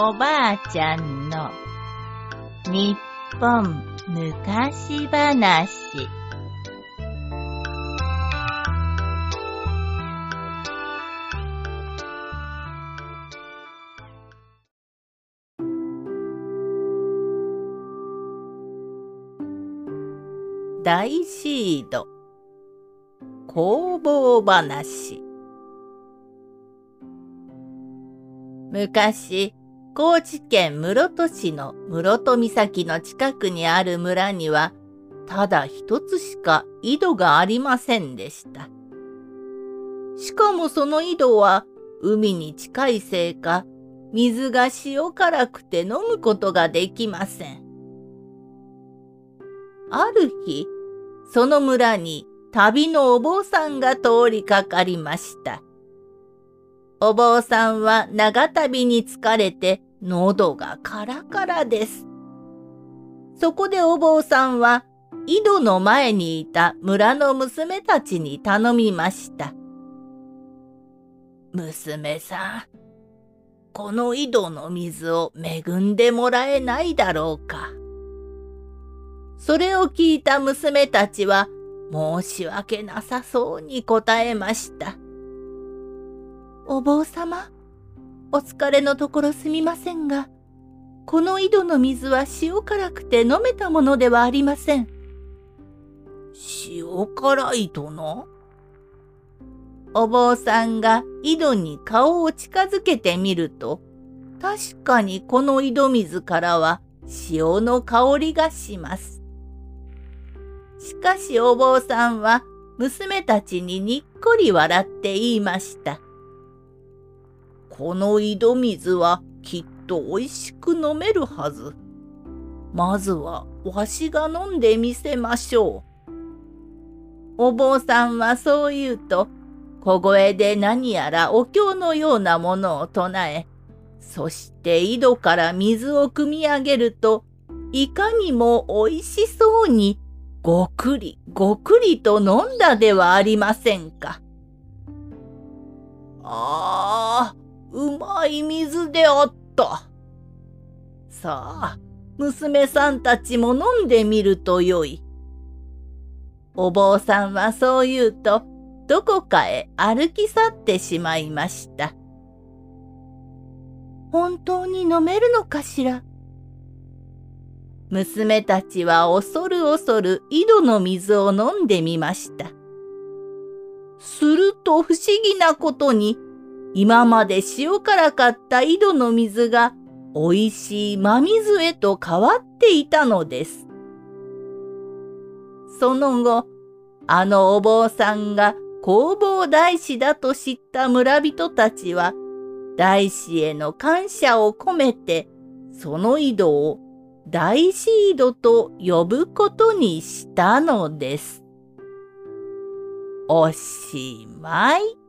[0.00, 1.50] おばあちゃんの
[2.66, 2.96] 日
[3.40, 6.08] 本昔話。
[20.84, 22.06] 大シード。
[23.48, 25.20] 工房話。
[28.70, 29.57] 昔
[29.98, 34.72] 高知県室戸市の室戸岬の近くにある村には
[35.26, 38.68] ただ一つしか井戸がありませんでした。
[40.16, 41.64] しかもその井戸は
[42.00, 43.66] 海に近いせいか
[44.12, 47.64] 水が塩辛くて飲むことができません。
[49.90, 50.64] ある日、
[51.34, 55.60] その村に旅のお坊さんが通りかかりました。
[57.00, 62.06] お坊さんは長旅に疲れて喉がカラカラです。
[63.36, 64.84] そこでお坊さんは
[65.26, 69.52] 井戸の前にいた村の娘たちに頼みました。
[71.52, 72.78] 娘さん、
[73.72, 77.70] この井戸の水を恵んでもらえないだろうか。
[79.38, 81.48] それを聞いた娘たちは
[81.92, 84.96] 申し訳なさそうに答えました。
[86.66, 87.50] お坊様、
[88.30, 90.28] お疲れのところすみませんが、
[91.06, 94.86] この井戸の水は塩辛くて飲めたものではありません。
[96.68, 98.26] 塩辛いとな？
[99.94, 103.80] お坊さんが井戸に顔を近づけてみると、
[104.42, 106.82] 確かにこの井戸水からは
[107.30, 109.22] 塩の香りがします。
[110.78, 112.44] しかしお坊さんは
[112.76, 115.98] 娘たちににっこり笑って言いました。
[117.70, 121.74] この井戸水はきっとおいしく飲めるはず。
[122.72, 126.12] まずはわしが飲んでみせましょう。
[127.38, 129.28] お坊さんはそう言うと、
[129.80, 133.46] 小声で何やらお経のようなものを唱え、
[134.00, 137.24] そして井戸から水を汲み上げると、
[137.72, 140.00] いかにもおいしそうに、
[140.42, 144.20] ごくりごくりと飲んだではありませんか。
[146.22, 147.27] ああ、
[148.88, 149.82] い水であった。
[151.10, 151.78] さあ、
[152.16, 155.02] 娘さんたちも飲んでみるとよい。
[156.54, 158.42] お坊さんはそう言うと、
[158.88, 161.94] どこかへ歩き去ってしまいました。
[164.10, 166.02] 本当に飲めるのかしら？
[167.90, 172.50] 娘たちは恐る恐る井戸の水を飲んでみました。
[173.98, 176.16] すると不思議なことに
[176.74, 179.74] 今まで塩辛かった井戸の水が
[180.14, 183.66] 美味しい真水へと変わっていたのです。
[185.80, 186.46] その後、
[187.06, 192.12] あのお坊さんが弘法大師だと知った村人たちは、
[192.76, 195.28] 大師への感謝を込めて、
[195.72, 196.78] その井戸を
[197.28, 201.44] 大師井戸と呼ぶことにしたのです。
[203.28, 205.07] おしまい。